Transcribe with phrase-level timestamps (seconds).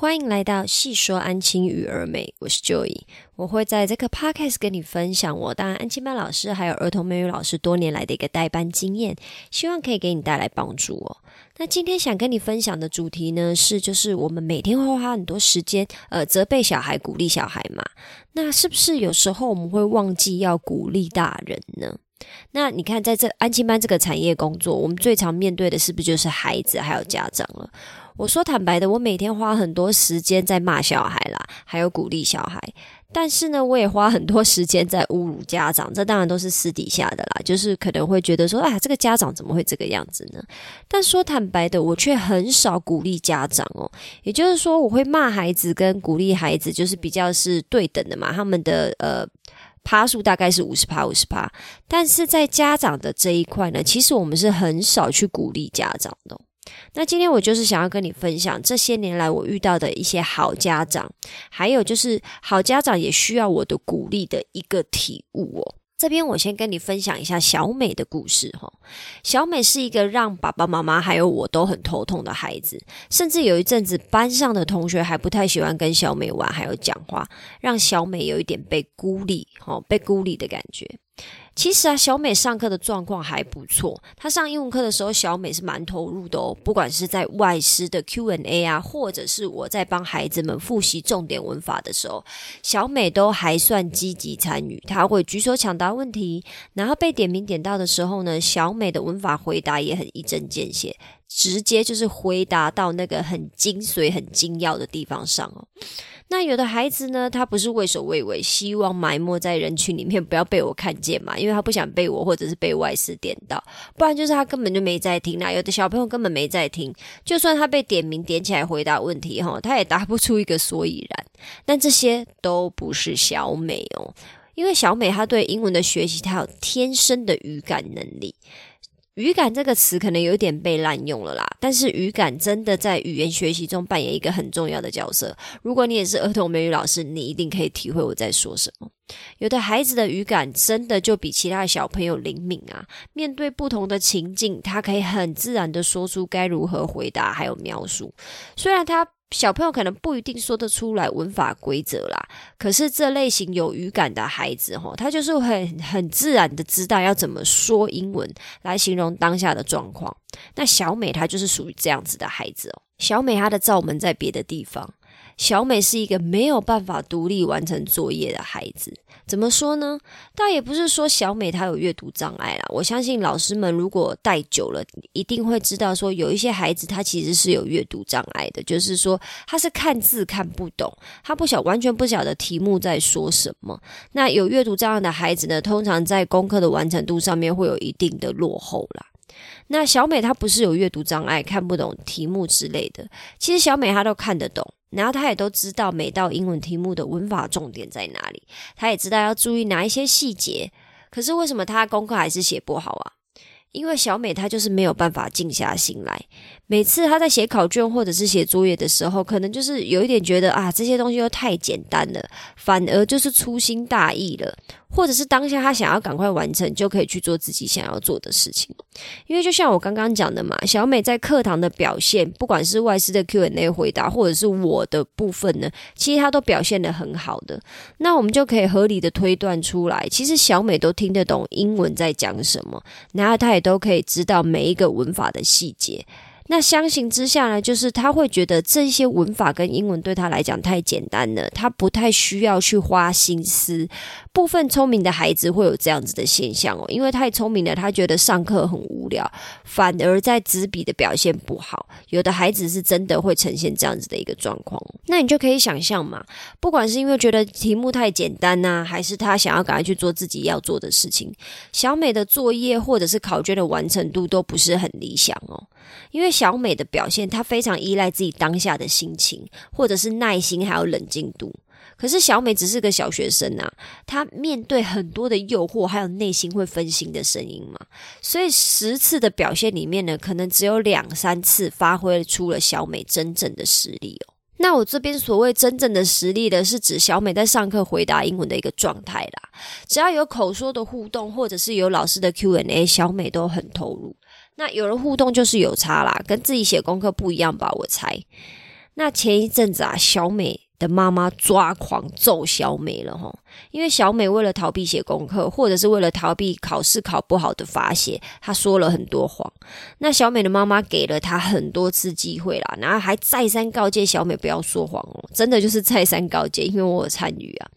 [0.00, 3.02] 欢迎来到细说安亲与儿美，我是 Joy。
[3.36, 9.14] 我会在这个 podcast 跟你分享我当安亲班老师还有儿童美语老师多年来的一个代班经验，
[9.50, 11.18] 希望可以给你带来帮助哦。
[11.58, 17.84] 那今天想跟你分享的主题呢，是就是我们每天会花很多时间，呃，责备小孩、鼓励小孩嘛。
[18.32, 21.94] 那是不是有时候我们会忘记要鼓励大人呢？
[22.52, 27.70] 那你看，在这安亲班这个产业工作，我们最常面对的是不是就是孩子还有家长了？
[28.20, 32.60] 我说坦白的，我每天花很多时间在骂小孩啦，还有鼓励小孩，
[33.10, 35.90] 但是呢，我也花很多时间在侮辱家长。
[35.94, 40.42] 这当然都是私底下的啦，就是可能会觉得说，啊，这个家长怎么会这个样子呢？
[40.86, 43.90] 但说坦白的，我却很少鼓励家长哦。
[44.22, 48.30] 也就是说，我会骂孩子跟鼓励孩子，就是比较是对等的嘛。
[48.34, 49.26] 他们的呃
[49.82, 51.50] 趴数大概是五十趴五十趴，
[51.88, 56.38] 但是在家长的这一块呢，其实我们是很少去鼓励家长的。
[56.94, 61.10] 那今天我就是想要跟你分享这些年来我遇到的一些好家长，
[61.50, 65.74] 还有就是好家长也需要我的鼓励的一个体悟哦。
[65.96, 68.72] 这边我先跟你分享一下小美的故事哈。
[69.22, 77.28] 小美是一个让爸爸妈妈还有我都很头痛的孩子，甚至有一阵子班上的同学还不太喜欢跟小美玩，还有讲话，
[77.60, 80.88] 让小美有一点被孤立，哈，被孤立的感觉。
[81.54, 84.00] 其实啊，小美上课的状况还不错。
[84.16, 86.56] 她上英文课的时候，小美是蛮投入的哦。
[86.64, 92.24] 不管是在外师的 Q&A 啊，或者是我在帮孩子们复习重点文法的时候，
[92.62, 94.82] 小美都还算积极参与。
[94.86, 96.42] 她会举手抢答问题，
[96.74, 100.96] 然后被点名点到的时候呢，小美的文法回答也很一针见血，
[101.32, 105.64] 直接就是回答到那个很精髓、很精要的地方上哦。
[106.32, 113.62] 那有的孩子呢，他不是畏首畏尾，希望埋没在人群里面，不要被我看见嘛，因为他不想被我或者是被外师点到，
[113.96, 115.50] 不然就是他根本就没在听啦。
[115.50, 121.26] 有的小朋友根本没在听，就算他被点名点起来回答问题哈，他也答不出一个所以然。
[121.64, 124.14] 但这些都不是小美哦，
[124.54, 128.34] 因为小美她对英文的学习，她有天生的语感能力。
[129.20, 135.36] 语感这个词可能有点被滥用了啦，但是语感真的在语言学习中扮演一个很重要的角色。
[135.62, 138.88] 如果你也是儿童美语老师，你一定可以体会我在说什么。
[139.38, 148.12] 有的孩子的语感真的就比其他小朋友灵敏啊，面对不同的情境，他可以很自然的说出该如何回答，还有描述。
[148.56, 149.06] 虽然他。
[149.30, 158.28] 小朋友可能不一定说得出来文法规则啦，可是这类型有语感的孩子，吼，他就是很很自然的知道要怎么说英文
[158.62, 160.16] 来形容当下的状况。
[160.56, 162.82] 那小美她就是属于这样子的孩子哦。
[162.98, 164.92] 小美她的罩门在别的地方。
[165.36, 168.92] 小美是一个没有办法独立完成作业的孩子，
[169.30, 169.96] 怎么说呢？
[170.34, 172.64] 倒也不是说小美她有阅读障碍啦。
[172.70, 174.82] 我相信老师们如果带久了，
[175.12, 180.92] 一定会知道说有一些孩子他其实是有阅读障碍的，就是说他是看字看不懂，
[181.22, 183.80] 他不晓完全不晓得题目在说什么。
[184.10, 189.06] 那有阅读障碍的孩子呢，通常在功课的完成度上面会有一定的落后啦。
[189.72, 193.06] 那小美她不是有阅读障碍，看不懂题目之类的，
[193.38, 194.64] 其实小美她都看得懂。
[194.90, 198.42] 然后她也都知道每道英文题目的文法重点在哪里，
[198.74, 200.72] 她也知道要注意哪一些细节。
[201.08, 203.12] 可是为什么她功课还是写不好啊？
[203.70, 206.20] 因为小美她就是没有办法静下心来。
[206.66, 214.52] 每次她在写考卷或者是写作业的时候，可能就是有一点觉得啊，这些东西又太简单了，反而就是粗心大意了。
[214.90, 218.74] 或者是当下他想要赶快完成，就可以去做自己想要做的事情。
[219.26, 227.60] 因为就像我刚刚讲的嘛，小美在课堂的表现，不管是外师的 Q&A 回答，或者是我的部分呢，其实她都表现的很好的。
[227.98, 236.04] 那我们就可以合理的推断出来，其实小美都听得懂英文在讲什么，然后她也都可以知道每一个文法的细节。
[236.50, 243.88] 那相形之下呢，就是他会觉得这些文法跟英文对他来讲太简单了，他不太需要去花心思。
[244.32, 249.30] 部分聪明的孩子会有这样子的现象哦，因为太聪明了，他觉得上课很无聊，
[249.62, 251.86] 反而在纸笔的表现不好。
[252.08, 256.24] 有的孩子是真的会呈现这样子的一个状况，那你就可以想象嘛，
[256.58, 261.32] 不管是因为觉得题目太简单呐，还是他想要赶快去做自己要做的事情，
[261.72, 265.62] 小美的作业或者是考卷的完成度都不是很理想哦。
[266.12, 271.54] 因为小美的表现，她非常依赖自己当下的心情，或者是耐心还有冷静度。
[271.98, 273.70] 可是小美只是个小学生啊，
[274.06, 277.78] 她面对很多的诱惑，还有内心会分心的声音嘛。
[278.22, 284.32] 所以十次的表现里面呢，可能只有两三次发挥出了小美真正的实力哦。
[284.62, 289.50] 那我这边所谓真正的实力的，是指小美在上课回答英文的一个状态啦。
[289.86, 294.16] 只要有口说的互动，或者是有老师的 Q&A，小美都很投入。
[294.60, 297.72] 那有人互动就是有差啦，跟自己写功课不一样吧？
[297.78, 298.20] 我猜。
[298.92, 300.60] 那前一阵子啊，小美。
[300.80, 303.30] 的妈妈抓狂揍小美了哈，
[303.70, 309.52] 因为小美为了逃避写功课，或者是为了逃避考试考不好的罚写，她说了很多谎。
[309.98, 317.68] 那小美的妈妈给了她很多次机会啦，然后还再三告诫小美不要说谎哦，真的就是再三告诫，因为我有参与啊。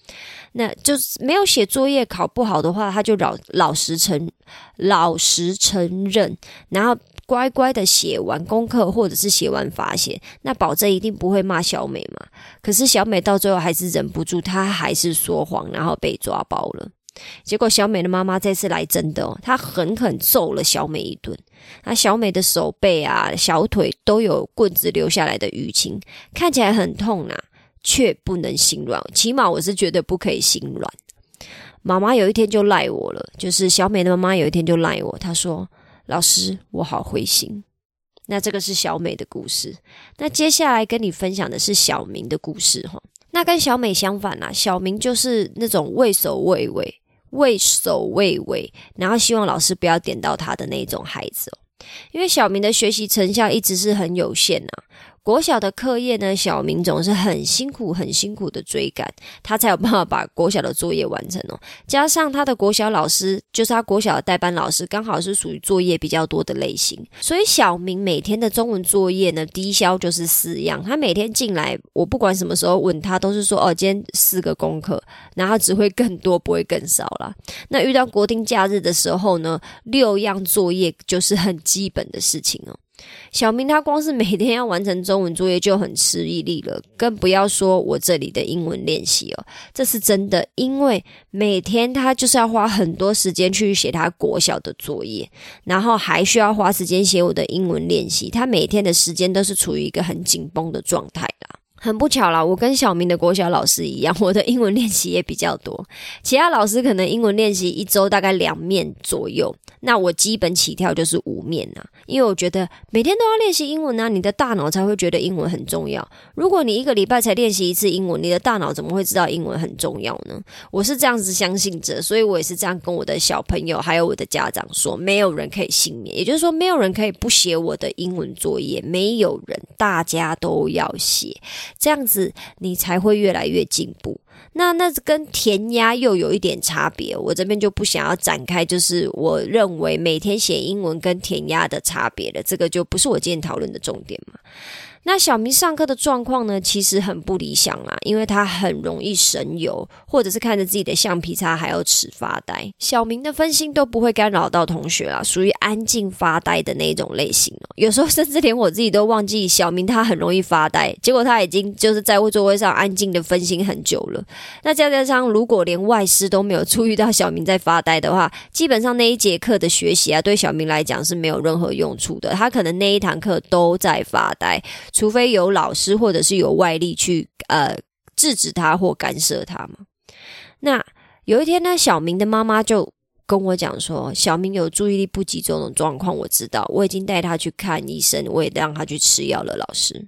[0.53, 4.31] 那就是没有写作业考不好的话，他就老老实承
[4.77, 6.37] 老实承认，
[6.69, 6.97] 然后。
[7.25, 12.27] 乖乖的写完功课，或者是写完罚写，那保证一定不会骂小美嘛。
[12.61, 16.89] 可是小美到最后还是忍不住，她还是说谎，然后被抓包了。
[17.45, 21.35] 结果小美的妈妈这次来真的，她狠狠揍了小美一顿。
[21.85, 25.97] 那小美的手背啊、小腿都有棍子留下来的淤青，
[26.33, 27.43] 看起来很痛啊，
[27.83, 29.01] 却不能心软。
[29.13, 30.93] 起码我是觉得不可以心软。
[31.81, 35.69] 妈妈有一天就赖我了，就是小美的妈妈有一天就赖我，她说。
[36.07, 37.63] 老师，我好灰心。
[38.25, 39.73] 那这个是小美的故事。
[40.17, 43.01] 那接下来跟你分享的是小明的故事哈。
[43.31, 46.93] 那跟小美相反啊，小明就是那种畏首畏尾、
[47.29, 51.57] 畏首畏尾，然后希望老师不要点到他的那种孩子哦。
[52.11, 54.83] 因为小明的学习成效一直是很有限呐。
[55.23, 59.09] 国小的课业呢，小明总是很辛苦、很辛苦的追赶，
[59.41, 61.57] 他才有办法把国小的作业完成哦。
[61.87, 70.83] 加上他的国小老师，就是他国小的代班老师，刚好是属于作业比较多的类型，所以小明每天的中文作业呢，低消就是四样。
[70.83, 75.01] 他每天进来，我不管什么时候问他，都是说哦，今天四个功课，
[75.35, 77.33] 然后只会更多，不会更少啦。
[77.69, 82.75] 那遇到国定假日的时候呢，六样作业就是很基本的事情哦。
[83.31, 89.45] 小明他光是每天要完成中文作业就很吃毅力了，更不要说我这里的英文练习哦。
[89.73, 95.27] 这是真的，因为每天他就是要花很多时间去写他国小的作业，
[95.63, 98.29] 然后还需要花时间写我的英文练习。
[98.29, 101.52] 他每天的时间都是处于一个很紧绷的状态啦。
[101.83, 105.85] 很不巧啦，我跟小明的国小老师一样， 我的英文练习也比较多，
[106.21, 109.53] 其他老师可能英文练习一周大概两面左右。
[109.85, 116.07] 那我基本起跳就是五面呐，因为我觉得每天都要练习英文啊，你的大脑才会觉得英文很重要。
[116.35, 120.39] 如果你一个礼拜才练习一次英文，你的大脑怎么会知道英文很重要呢？
[120.71, 131.35] 我是这样子相信着，所以我也是这样跟我的小朋友还有我的家长说，没有人可以幸免，也就是说，没有人可以不写我的英文作业，没有人，大家都要写，
[131.83, 134.17] 这样子你才会越来越进步。
[134.53, 144.39] 那那跟填鸭又有一点差别，我这边就不想要展开，就是我认为每天写英文跟填鸭的差别了，这个就不是我今天讨论的重点嘛。
[145.05, 152.71] 那小明上课的状况呢，其实很不理想啦，因为他很容易神游，或者是看着自己的橡皮擦还有尺发呆。
[152.79, 157.67] 小明的分心都不会干扰到同学啦，属于安静发呆的那种类型哦。
[157.75, 164.23] 有时候甚至连我自己都忘记小明他很容易发呆，结果他已经就是在座位上安静的分心很久了。
[164.63, 172.31] 那再加上如果连外师都没有注意到小明在发呆的话，基本上那一节课的学习啊，对小明来讲是没有任何用处的。
[172.31, 174.63] 他可能那一堂课都在发呆。
[174.93, 177.75] 除非有老师或者是有外力去呃
[178.15, 179.79] 制止他或干涉他嘛。
[180.59, 180.85] 那
[181.25, 182.93] 有一天呢，小明的妈妈就
[183.25, 189.55] 跟我讲说，小明有注意力不集中的状况，我知道，我已经带他去看医生，我也让他去吃药了。
[189.57, 190.07] 老师，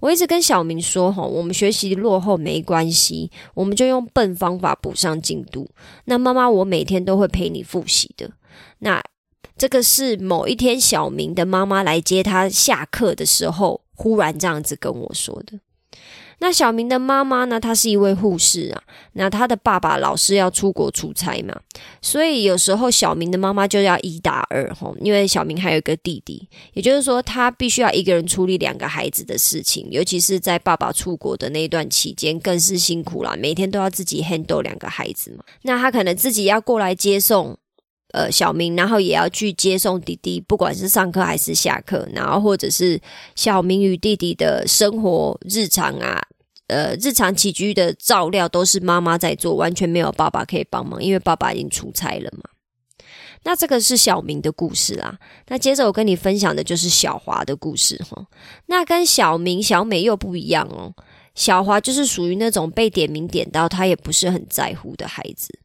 [0.00, 5.70] 我一直跟小明说哈，我们学习落后没关系，我们就用笨方法补上进度。
[6.06, 8.30] 那妈妈，我每天都会陪你复习的。
[8.80, 9.02] 那
[9.56, 13.82] 这个是某一天小明的妈妈来接他下课的时候。
[13.98, 15.58] 忽然这样子跟我说的。
[16.40, 17.58] 那小明的妈妈呢？
[17.58, 18.82] 她是一位护士啊。
[19.14, 21.60] 那他的爸爸老是要出国出差嘛，
[22.00, 35.42] 所以有时候小明的妈妈就要一打二吼，因为小明还有一个弟弟，也就是说他必须要一个人处理两个孩子的事情，尤其是在爸爸出国的那一段期间，更是辛苦了，每天都要自己 handle 两个孩子嘛。
[35.62, 37.58] 那他可能自己要过来接送。
[38.12, 42.98] 呃，小明，然后也要去接送弟弟，不管是上课还是下课，然后或者是
[43.34, 46.22] 小明与弟弟的生活日常啊，
[46.68, 52.44] 呃，日常起居的照料都是妈妈在做，完全没有爸爸可以帮忙，因为爸爸已经出差了嘛。
[53.44, 55.18] 那这个是小明的故事啦。
[55.46, 58.26] 那接着我跟你分享的就是小华的故事哈。
[58.66, 60.92] 那跟小明、小美又不一样哦。
[61.34, 65.56] 小华就是属于那种被点名点到，他也不是很在乎的孩子。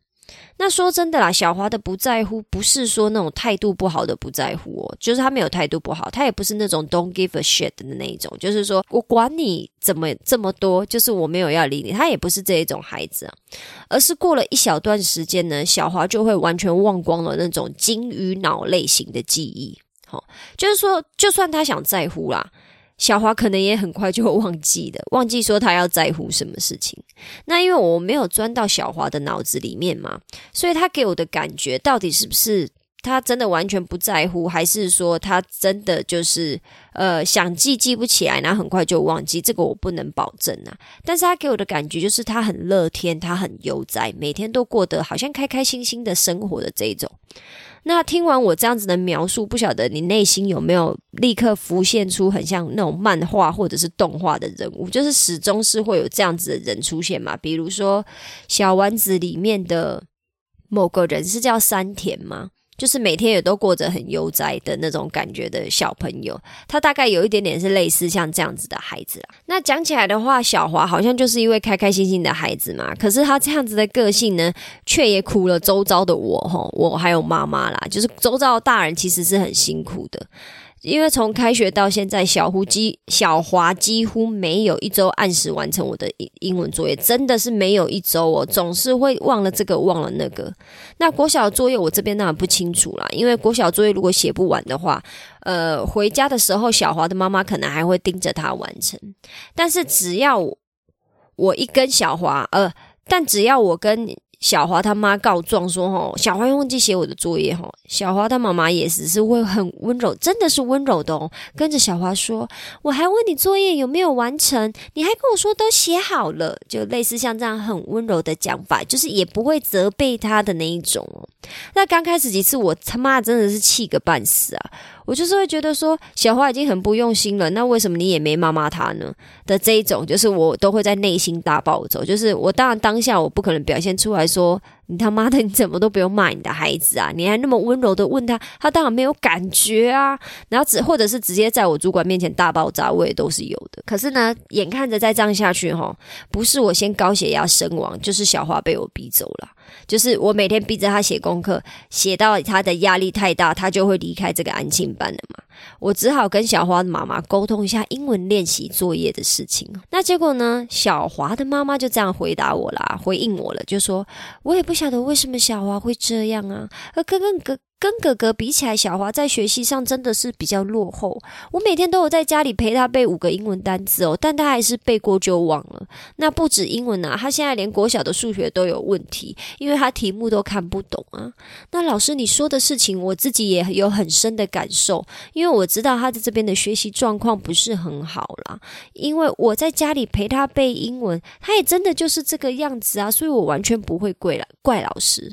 [0.57, 13.29] 那说真的啦，小华的不在乎，不是说那种态度不好的不在乎哦，就是他没有态度不好，他也不是那种 don't give a shit 的那一种，就是说我管你怎么这么多，就是我没有要理你，他也不是这一种孩子，
[13.89, 20.23] 而是过了一小段时间呢，小华就会完全忘光了那种金鱼脑类型的记忆，好，
[20.55, 22.51] 就是说，就算他想在乎啦。
[22.97, 27.03] 小华可能也很快就会忘记的，忘记说他要在乎什么事情。
[27.45, 30.19] 那因为我没有钻到小华的脑子里面嘛，
[30.53, 32.69] 所以他给我的感觉到底是不是
[33.01, 36.57] 他真的完全不在乎，还是说他真的就是
[36.93, 39.41] 呃想记记不起来，然后很快就忘记？
[39.41, 40.77] 这个我不能保证啊。
[41.03, 47.11] 但是他给我的感觉就是他很乐天，他很悠哉，每天都过得好像开开心心的生活的这一种。
[47.85, 57.35] 那听完我这样子的描述，不晓得你内心有没有立刻浮现出很像那种漫画或者是动画的人物，就是始终是会有这样子的人出现嘛？
[57.35, 58.05] 比如说
[58.47, 60.01] 小丸子里面的
[60.69, 62.51] 某个人是叫山田吗？
[62.77, 69.35] 就是每天也都过着很悠哉的那种感觉的小朋友，他大概有一点点是类似像这样子的孩子啦。
[69.45, 72.93] 那讲起来的话，小华好像就是一位开开心心的孩子嘛。
[72.95, 74.51] 可是他这样子的个性呢，
[74.85, 80.25] 却也苦了周遭的我吼，我还有妈妈啦，就是周遭的大人其实是很辛苦的。
[80.83, 90.53] 因为从开学到现在，小胡几小华几乎没有一周按时完成我的英英文作业，真的是没有一周哦，总是会忘了这个忘了那个。
[90.97, 95.01] 那国小作业我这边当然不清楚啦，因为国小作业如果写不完的话，
[95.43, 98.99] 呃，回家的时候小华的妈妈可能还会盯着他完成。
[99.55, 100.37] 但是只要
[101.37, 102.69] 我一跟小华，呃，
[103.05, 104.13] 但只要我跟。
[104.43, 107.55] 小华他妈告状说：“吼，小华忘记写我的作业。
[107.55, 111.31] 吼，小华他妈妈也只是会很温柔，真的是温柔的哦。
[111.55, 112.45] 跟着小华说
[112.83, 121.23] ：‘我还问你作业有没有完成，你还跟我说都写好了。’就类似像这样很温柔的讲法，就是也不会责备他的那一种哦。
[121.73, 124.71] 那刚开始几次，我他妈真的是气个半死啊！
[125.05, 129.13] 我就是会觉得说，小花已经很不用心了，那为什么你也没骂骂他呢？
[129.45, 132.03] 的这一种，就是我都会在内心大暴走。
[132.03, 134.61] 就是我当然当下我不可能表现出来说。
[134.87, 137.09] 你他妈的，你怎么都不用骂你的孩子啊？
[137.15, 140.19] 你还那么温柔的问他，他当然没有感觉啊。
[140.49, 143.81] 然后只或者是直接在我主管面前大爆炸，我也都是有的。
[143.85, 145.95] 可是呢，眼看着再这样下去，哈，
[146.29, 149.47] 不是我先高血压身亡，就是小花被我逼走了。
[149.87, 155.43] 就是我每天逼着他写功课，写到他的压力太大，他就会离开这个安静班了嘛。
[155.79, 159.69] 我只好跟小华的妈妈沟通一下英文练习作业的事情。
[159.91, 164.05] 那结果呢，小华的妈妈就这样回答我啦，回应我了，就说
[164.43, 167.57] 我也不晓得为什么小华会这样啊，而哥哥哥。
[167.83, 171.19] 跟哥哥比起来，小华在学习上真的是比较落后。
[171.51, 175.85] 我每天都有在家里陪他背五个英文单词哦，但他还是背过就忘了。
[176.15, 181.33] 那不止英文啊，他现在连国小的数学都有问题，因为他题目都看不懂啊。
[181.71, 188.57] 那老师你说的事情，我自己也有很深的感受，因为我知道他在这边的学习状况不是很好啦。
[188.93, 195.29] 因为我在家里陪他背英文，他也真的就是这个样子啊，所以我完全不会怪了怪老师。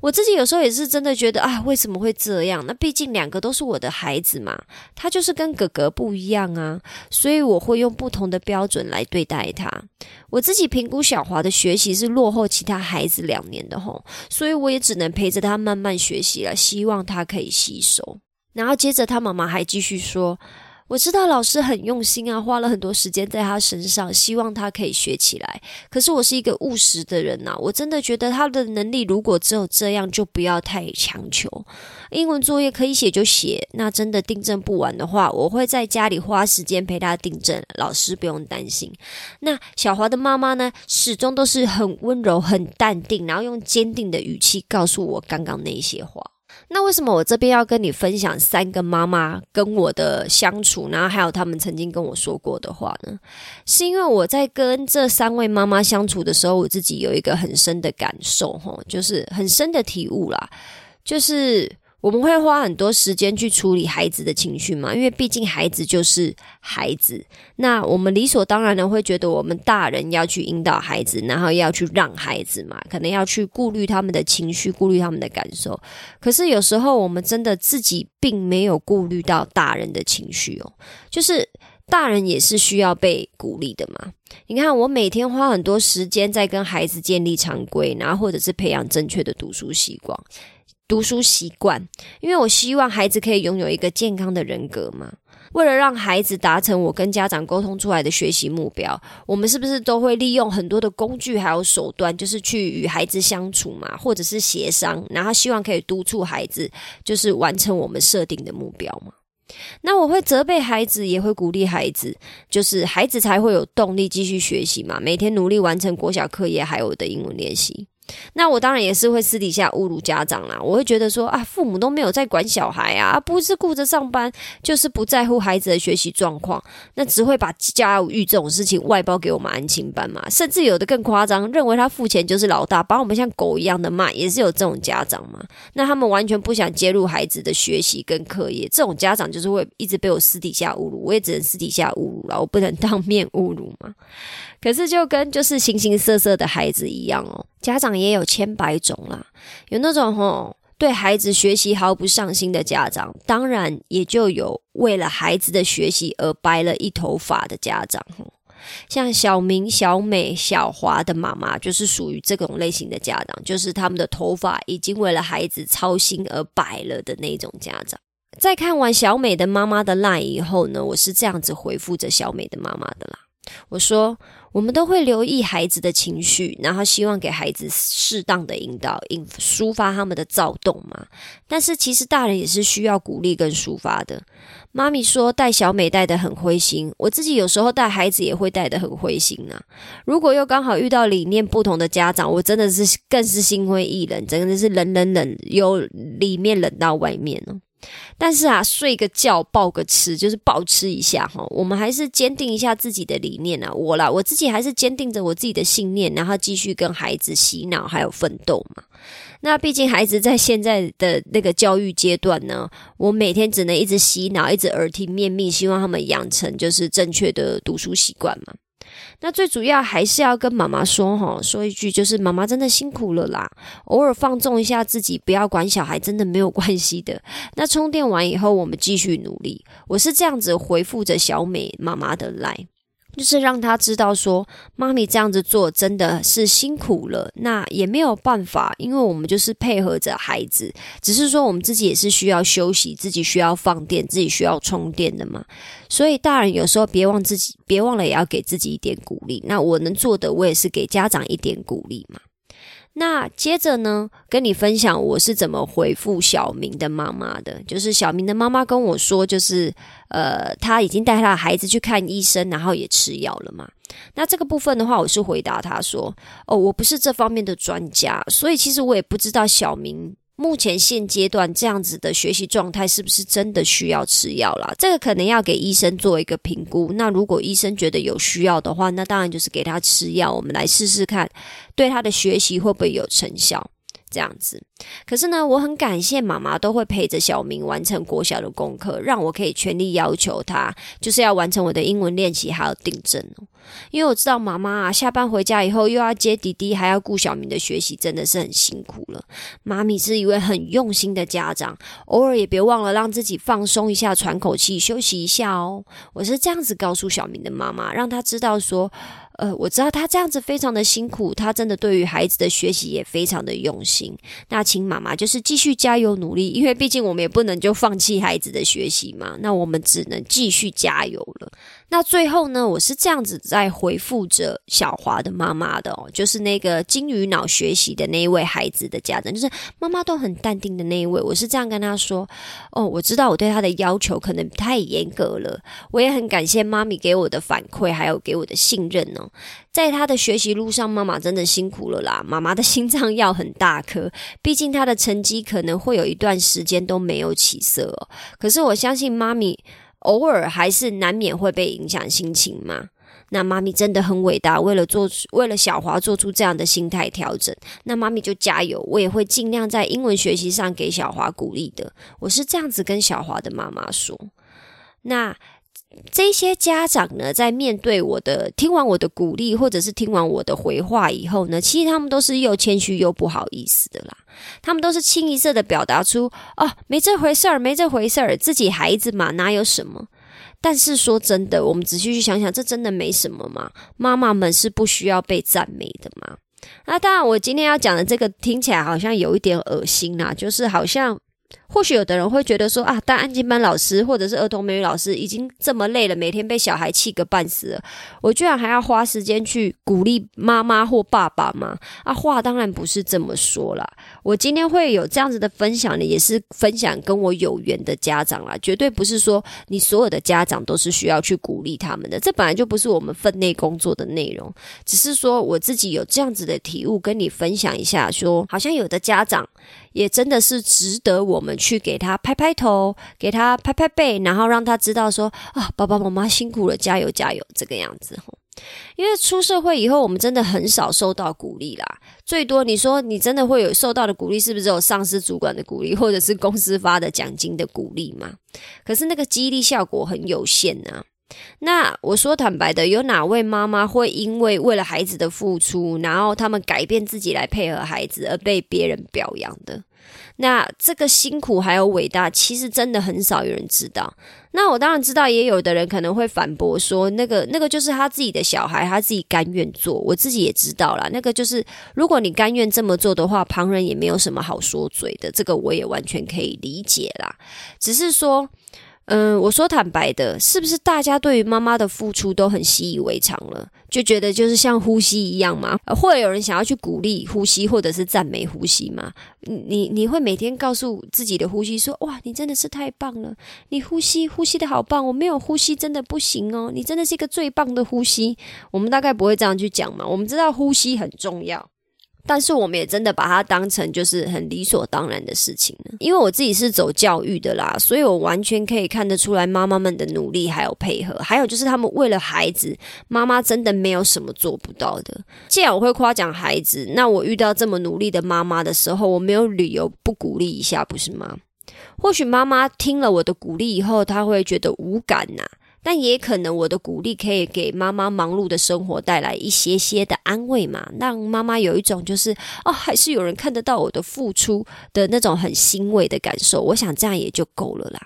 [0.00, 1.89] 我自己有时候也是真的觉得啊，为什么？
[1.90, 2.64] 怎么会这样？
[2.68, 4.56] 那毕竟两个都是我的孩子嘛，
[4.94, 6.80] 他就是跟哥哥不一样啊，
[7.10, 9.68] 所以我会用不同的标准来对待他。
[10.30, 18.20] 我自己评估小华的学习是落后其他孩子两年的吼，所以我也只能陪着他慢慢学习了，希望他可以吸收。
[18.52, 20.38] 然后接着他妈妈还继续说。
[20.90, 25.62] 我知道老师很用心啊，花了很多时间在他身上，希望他可以学起来。
[25.88, 31.48] 可是我是一个务实的人呐，我真的觉得他的能力如果只有这样，就不要太强求。
[32.10, 38.92] 英文作业可以写就写，那真的订正不完的话，我会在家里花时间陪他订正，老师不用担心。
[39.38, 46.20] 那小华的妈妈呢，始终都是很温柔、很淡定，然后用坚定的语气告诉我刚刚那些话。
[46.70, 53.18] 那为什么我这边要跟你分享三个妈妈跟我的相处，然后还有他们曾经跟我说过的话呢？
[53.66, 60.48] 是因为我在跟这三位妈妈相处的时候，我自己有一个很深的感受，吼，就是很深的体悟啦，
[61.04, 61.70] 就是。
[62.00, 64.94] 我们会花很多时间去处理孩子的情绪嘛？
[64.94, 67.24] 因为毕竟孩子就是孩子，
[67.56, 75.78] 那我们理所当然的会觉得我们大人要去引导孩子，然后要去让孩子嘛，可能要去顾虑他们的情绪，顾虑他们的感受。
[76.20, 80.72] 可是有时候我们真的自己并没有顾虑到大人的情绪哦，
[81.10, 81.48] 就是
[81.86, 84.12] 大人也是需要被鼓励的嘛。
[84.46, 90.18] 你看，我每天花很多时间在跟孩子建立常规，然后或者是培养正确的读书习惯。
[90.90, 91.86] 读书习惯，
[92.18, 95.12] 因为我希望孩子可以拥有一个健康的人格嘛。
[95.52, 106.68] 为了让孩子达成我跟家长沟通出来的学习目标，我们是不是都会利用很多的工具还有手段，就是去与孩子相处嘛，或者是协商，然后希望可以督促孩子，
[107.04, 109.12] 就是完成我们设定的目标嘛？
[109.82, 112.16] 那我会责备孩子，也会鼓励孩子，
[112.48, 117.86] 就是孩子才会有动力继续学习嘛，每天努力完成国小课业还有的英文练习。
[118.34, 124.30] 那我当然也是会私底下侮辱家长啦，我会觉得说啊，父母都没有在管小孩啊，不是顾着上班，
[124.62, 126.62] 就是不在乎孩子的学习状况，
[126.94, 135.42] 那只会把家务育这种事情外包给我们安亲班嘛，甚至有的更夸张，认为他付钱就是老大，把我们像狗一样的骂，也是有这种家长嘛。
[135.74, 143.94] 那他们完全不想介入孩子的学习跟课业，这种家长就是会一直被我私底下侮辱，我也只能私底下侮辱了，我不能当面侮辱嘛。
[144.60, 149.26] 可是就跟就是形形色色的孩子一样哦，家长也有千百种啦。
[149.68, 158.32] 有那种吼对孩子学习毫不上心的家长，当然也就有为了孩子的学习而白了一头发的家长吼。
[158.88, 167.98] 像小明、小美、小华的妈妈，就是属于这种类型的家长，就是他们的头发已经为了孩子操心而白了的那种家长。
[168.38, 173.18] 在看完小美的妈妈的赖以后呢，我是这样子回复着小美的妈妈的啦，
[173.68, 174.18] 我说。
[174.52, 181.06] 我们都会留意孩子的情绪，然后希望给孩子适当的引导，引抒发他们的躁动嘛。
[181.46, 184.22] 但是其实大人也是需要鼓励跟抒发的。
[184.72, 189.60] 妈咪说带小美带的很灰心，我自己有时候带孩子也会带的很灰心呐。
[190.04, 195.78] 如果又刚好遇到理念不同的家长，我真的是更是心灰意冷，真的是冷冷冷，由
[196.18, 197.60] 里面冷到外面哦。
[198.18, 201.44] 但是啊，睡个觉，抱个吃，就是抱吃一下哈。
[201.50, 203.72] 我们还是坚定一下自己的理念啊。
[203.72, 208.82] 我啦，我自己还是坚定着我自己的信念，然后继续跟孩子洗脑还有奋斗嘛。
[209.42, 212.68] 那毕竟孩子在现在的那个教育阶段呢，
[212.98, 218.52] 我每天只能一直洗脑，一直耳听面命，希望他们养成就是正确的读书习惯嘛。
[219.20, 223.50] 那最主要还是要跟妈妈说哈，说一句就是妈妈真的辛苦了啦，
[223.84, 227.22] 偶尔放纵一下自己，不要管小孩，真的没有关系的。
[227.54, 229.64] 那充电完以后，我们继续努力。
[229.88, 232.66] 我是这样子回复着小美妈妈的来。
[233.16, 245.44] 就是让他知道说，妈咪这样子做真的是辛苦了，那也没有办法，因为我们就是配合着孩子，只是说我们自己也是需要休息，自己需要放电，自己需要充电的嘛。
[245.88, 249.42] 所以大人有时候别忘自己，别忘了也要给自己一点鼓励。
[249.46, 252.20] 那我能做的，我也是给家长一点鼓励嘛。
[252.94, 257.62] 那接着呢，跟你分享我是怎么回复小明的妈妈的。
[257.62, 259.72] 就是小明的妈妈跟我说，就是
[260.08, 263.68] 呃，他已经带他的孩子去看医生，然后也吃药了嘛。
[264.14, 266.14] 那这个部分的话，我是回答他说
[266.46, 274.72] ：“哦，我不是这方面的专家，所以其实我也不知道小明。”目前现阶段这样子的学习状态是不是真的需要吃药啦？
[274.78, 276.90] 这个可能要给医生做一个评估。
[276.94, 281.28] 那如果医生觉得有需要的话，那当然就是给他吃药，我们来试试看，
[281.74, 283.70] 对他的学习会不会有成效。
[284.10, 284.60] 这样子，
[285.06, 293.24] 可是呢，我很感谢妈妈都会陪着小明完成国小的功课，让我可以全力要求他，就是要完成我的英文练习还有订正。
[293.92, 299.22] 因为我知道妈妈啊，下班回家以后又要接弟弟，还要顾小明的学习，真的是很辛苦了。
[299.62, 305.84] 妈咪是一位很用心的家长，偶尔也别忘了让自己放松一下，喘口气，休息一下哦。
[306.14, 308.90] 我是这样子告诉小明的妈妈，让他知道说。
[309.40, 314.14] 呃，我知道他这样子非常的辛苦，他真的对于孩子的学习也非常的用心。
[314.50, 319.38] 那请妈妈就是继续加油努力，因为毕竟我们也不能就放弃孩子的学习嘛。
[319.40, 321.50] 那我们只能继续加油了。
[321.92, 329.50] 那最后呢，我是这样子在回复着小华的妈妈的哦，就是那个金鱼脑学习的那一位孩子的家长，就是
[329.80, 331.20] 妈妈都很淡定的那一位。
[331.20, 332.28] 我是这样跟他说：
[332.70, 339.28] 哦，我知道我对他的要求可能太严格了，我也很感谢妈咪给我的反馈，还有给我的信任哦。
[339.72, 342.24] 在他的学习路上，妈妈真的辛苦了啦。
[342.24, 344.08] 妈妈的心脏要很大颗，
[344.40, 348.08] 毕竟他的成绩可能会有一段时间都没有起色哦。
[348.38, 349.58] 可是我相信妈咪。
[350.00, 352.88] 偶尔还是难免会被影响心情嘛？
[353.30, 361.92] 那妈咪真的很伟大，为了做为了小华做出这样的心态调整，那妈咪就加油，我也会尽量在英文学习上给小华鼓励的。
[362.18, 364.18] 我是这样子跟小华的妈妈说。
[365.02, 365.36] 那。
[366.10, 374.16] 这些家长呢，在面对我的听完我的鼓励，或者是听完我的回话以后呢，其实他们都是又谦虚又不好意思的啦。
[374.62, 380.06] 他们都是清一色的表达出哦，没这回事儿，没这回事儿，自己孩子嘛，哪有什么？
[380.60, 383.70] 但是说真的，我们仔细去想想，这真的没什么吗？
[383.96, 386.36] 妈妈们是不需要被赞美的吗？
[386.86, 391.18] 那当然，我今天要讲的这个听起来好像有一点恶心啊，就是好像。
[391.72, 397.82] 或许有的人会觉得说啊，当安静班老师或者是儿童美语老师已经这么累了，每天被小孩气个半死了，
[398.20, 401.78] 我居然还要花时间去鼓励妈妈或爸爸吗？
[402.02, 403.88] 啊，话当然不是这么说啦。
[404.24, 414.52] 我今天会有这样子的分享呢，也是分享跟我有缘的家长啦，绝对不是说你所有的家长都是需要去鼓励他们的，这本来就不是我们分内工作的内容，
[414.84, 419.48] 只是说我自己有这样子的体悟，跟你分享一下，说好像有的家长。
[419.92, 428.38] 也真的是值得我们去给他拍拍头，给他拍拍背，然后让他知道说啊，爸爸妈妈辛苦了，加油加油，这个样子吼
[428.96, 431.86] 因为出社会以后，我们真的很少受到鼓励啦，
[432.26, 438.32] 最多你说你真的会有受到的鼓励，是不是只有上司主管的鼓励，或者是公司发的奖金的鼓励嘛？
[438.84, 441.04] 可是那个激励效果很有限呐。
[441.60, 449.82] 那我说坦白的，有哪位妈妈会因为为了孩子的付出，然后他们改变自己来配合孩子而被别人表扬的？
[450.36, 454.12] 那这个辛苦还有伟大，其实真的很少有人知道。
[454.52, 459.94] 那我当然知道，也有的人可能会反驳说，那个那个就是他自己的小孩，他自己甘愿做。
[460.00, 461.62] 我自己也知道啦，那个就是
[461.94, 465.30] 如果你甘愿这么做的话，旁人也没有什么好说嘴的。
[465.30, 467.36] 这个我也完全可以理解啦，
[467.78, 468.48] 只是说。
[469.10, 475.76] 嗯，我说坦白的，是不是大家对于妈妈的付出都很习以为常了，就觉得就是像呼吸一样吗？
[476.00, 479.12] 会有人想要去鼓励呼吸，或者是赞美呼吸吗？
[479.40, 483.34] 你你会每天告诉自己的呼吸说：“哇，你真的是太棒了，
[483.70, 488.38] 你呼吸呼吸的好棒，我没有呼吸真的不行哦，你真的是一个最棒的呼吸。”
[488.70, 491.68] 我们大概不会这样去讲嘛，我们知道呼吸很重要。
[492.30, 505.20] 但是我们也真的把它当成就是很理所当然的事情呢，因为我自己是走教育的啦，所以我完全可以看得出来妈妈们的努力还有配合，还有就是他们为了孩子，妈妈真的没有什么做不到的。
[505.48, 511.36] 既然我会夸奖孩子，那我遇到这么努力的妈妈的时候，我没有理由不鼓励一下，不是吗？
[511.98, 515.42] 或许妈妈听了我的鼓励以后，她会觉得无感呐。
[515.82, 526.60] 但也可能我的鼓励可以给妈妈忙碌的生活带来一些些的安慰嘛，让妈妈有一种就是哦，还是有人看得到我的付出的那种很欣慰的感受。
[526.62, 528.00] 我想这样也就够了啦。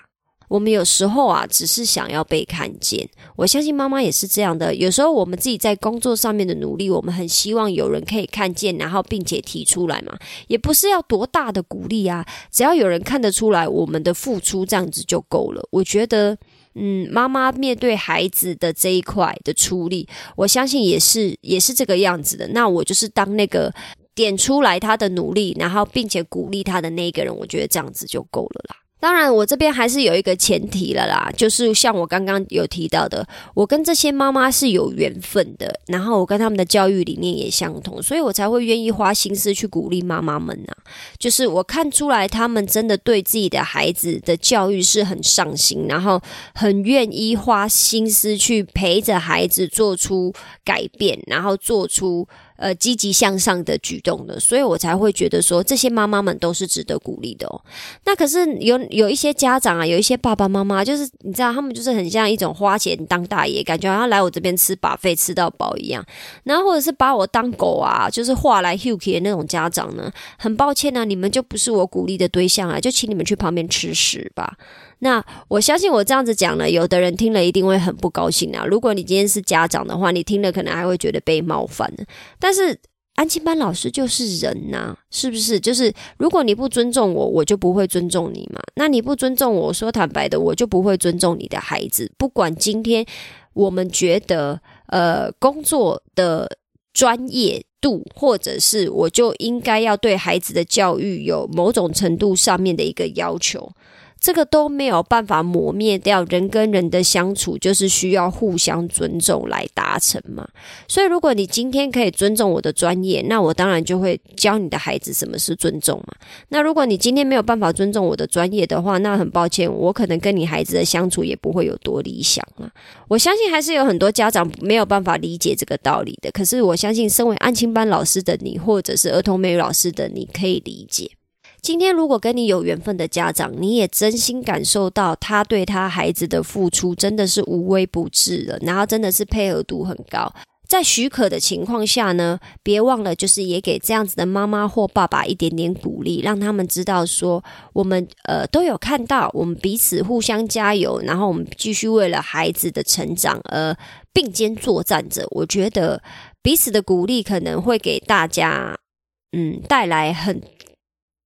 [0.47, 3.09] 我们有时候啊，只是想要被看见。
[3.35, 4.73] 我相信妈妈也是这样的。
[4.73, 10.15] 有时候我们自己在工作上面的努力，我们很希望有人可以看见，然后并且提出来嘛。
[10.47, 15.67] 也不是要多大的鼓励啊，只要有人看得出来我们的付出，这样子就够了。
[15.71, 16.37] 我觉得。
[16.75, 22.47] 嗯，妈妈面对孩子的这一块的处理，我相信也是也是这个样子的。
[22.49, 23.73] 那我就是当那个
[24.13, 28.75] 点出来他的努力，然后并且鼓励他的那个人，我觉得这样子就够了啦。
[29.05, 40.73] 当然，我这边还是有一个前提了啦，就是像我刚刚有提到的，我跟这些妈妈是有缘分的，然后我跟他们的教育理念也相同，所以我才会愿意花心思去鼓励妈妈们呐。
[41.19, 46.19] 就是我看出来，他们真的对自己的孩子的教育是很上心，然后
[46.55, 52.27] 很愿意花心思去陪着孩子做出改变，然后做出。
[52.57, 57.61] 呃，积极向上的举动的，所以我才会觉得说这些妈妈们都是值得鼓励的哦。
[58.05, 66.05] 那可是有有一些家长啊，有一些爸爸妈妈，就是你知道，他们就是很像一种花钱当大爷，感觉好像来我这边吃把费吃到饱一样。
[66.43, 74.57] 然后或者是把我当狗啊，就是话来 h u k 的那种家长呢，很抱歉呢，你们就不是我鼓励的对象啊，就请你们去旁边吃屎吧。
[74.99, 78.65] 那我相信我这样子讲了，有的人听了一定会很不高兴啊。
[78.65, 82.05] 如果你今天是家长的话，你听了可能还会觉得被冒犯呢。
[82.39, 82.79] 但是
[83.15, 85.59] 安亲班老师就是人呐，是不是？
[85.59, 88.59] 就是如果你不尊重我，我就不会尊重你嘛。
[88.75, 92.11] 那你不尊重我，说坦白的，我就不会尊重你的孩子。
[92.17, 93.05] 不管今天
[93.53, 96.57] 我们觉得呃工作的
[96.93, 103.71] 专业度，或者是我就应该要对孩子的教育有某种程度上面的一个要求。
[104.25, 110.49] 这个都没有办法磨灭掉人跟人的相处，就是需要互相尊重来达成嘛。
[110.87, 116.15] 所以，如果你今天可以尊重我的专业，那我当然就会教你的孩子什么是尊重嘛。
[116.49, 122.65] 那如果你今天没有办法尊重我的专业的话，那很抱歉，我可能跟你孩子的相处也不会有多理想啊。
[123.07, 126.31] 我相信还是有很多家长没有办法理解这个道理的。
[126.31, 131.11] 可是，我相信身为安亲班老师的你，或者是儿童美语老师的你，可以理解。
[131.65, 140.31] 今天如果跟你有缘分的家长，你也真心感受到他对他孩子的付出真的是无微不至的，然后真的是配合度很高。
[140.67, 153.75] 在许可的情况下呢，别忘了就是也给这样子的妈妈或爸爸一点点鼓励，让他们知道说我们呃都有看到，我们彼此互相加油，然后我们继续为了孩子的成长而
[154.13, 155.25] 并肩作战着。
[155.31, 156.03] 我觉得
[156.43, 158.77] 彼此的鼓励可能会给大家
[159.35, 160.39] 嗯带来很。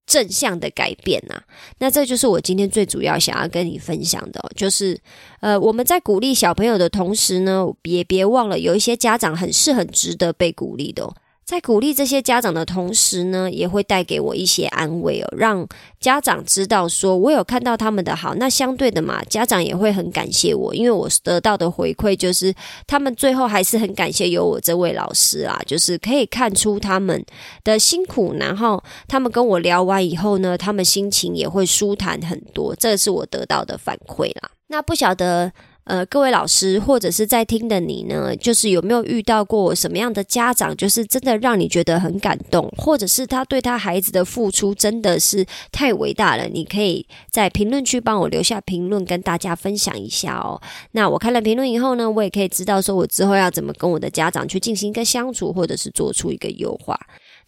[0.09, 1.39] 正向的改变呐。
[1.77, 4.99] 那这就是我今天最主要想要跟你分享的，就是
[5.39, 11.13] 呃，我们在鼓励小朋友的同时呢，也别忘了有一些家长很是很值得被鼓励的。
[11.49, 15.67] 在鼓励这些家长的同时呢，也会带给我一些安慰哦，让
[15.99, 18.35] 家长知道说我有看到他们的好。
[18.35, 22.53] 那相对的嘛，家长也会很感谢我，因为我得到的回馈就是
[22.85, 27.25] 他们最后还是很感谢有我这位老师啊，就是可以看出他们
[27.63, 34.51] 的辛苦，然后他们跟我聊完以后呢，他们心情也会舒坦很多，这是我得到的反馈啦。
[34.67, 35.51] 那不晓得。
[35.89, 46.43] 呃，各位老师或者是在听的你呢，就是有没有遇到过什么样的家长，就是真的让你觉得很感动，或者是他对他孩子的付出真的是太伟大了？
[46.43, 50.61] 你可以在评论区帮我留下评论，跟大家分享一下哦。
[50.91, 56.95] 那我看了评论以后呢，我也可以知道说我之后要怎么跟我的家长去进行一个相处，或者是做出一个优化。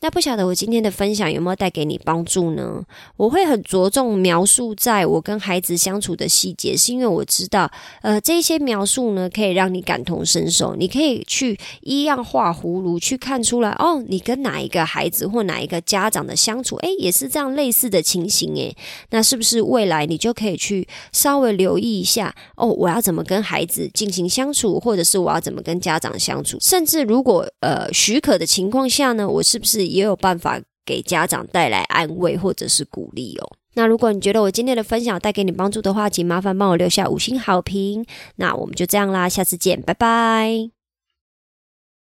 [0.03, 2.83] 那不晓得我今天的分享有没有带给你帮助呢？
[3.17, 18.75] 我会很着重描述在我跟孩子相处的细节，是因为我知道，呃，这些描述呢可以让你感同身受，你可以去一样画葫芦去看出来，哦，你跟哪一个孩子或哪一个家长的相处，诶，也是这样类似的情形，诶，
[19.11, 29.90] 那是不是未来你就可以去稍微留意一下，哦，我要怎么跟孩子进行相处，或者是我要怎么跟家长相处，甚至如果呃许可的情况下呢，我是不是？
[29.91, 33.57] 也有办法给家长带来安慰或者是鼓励哦。
[33.73, 38.05] 那如果你觉得我今天的分享带给你帮助的话，请麻烦帮我留下五星好评。
[38.35, 40.80] 那我们就这样啦，下次见，拜拜。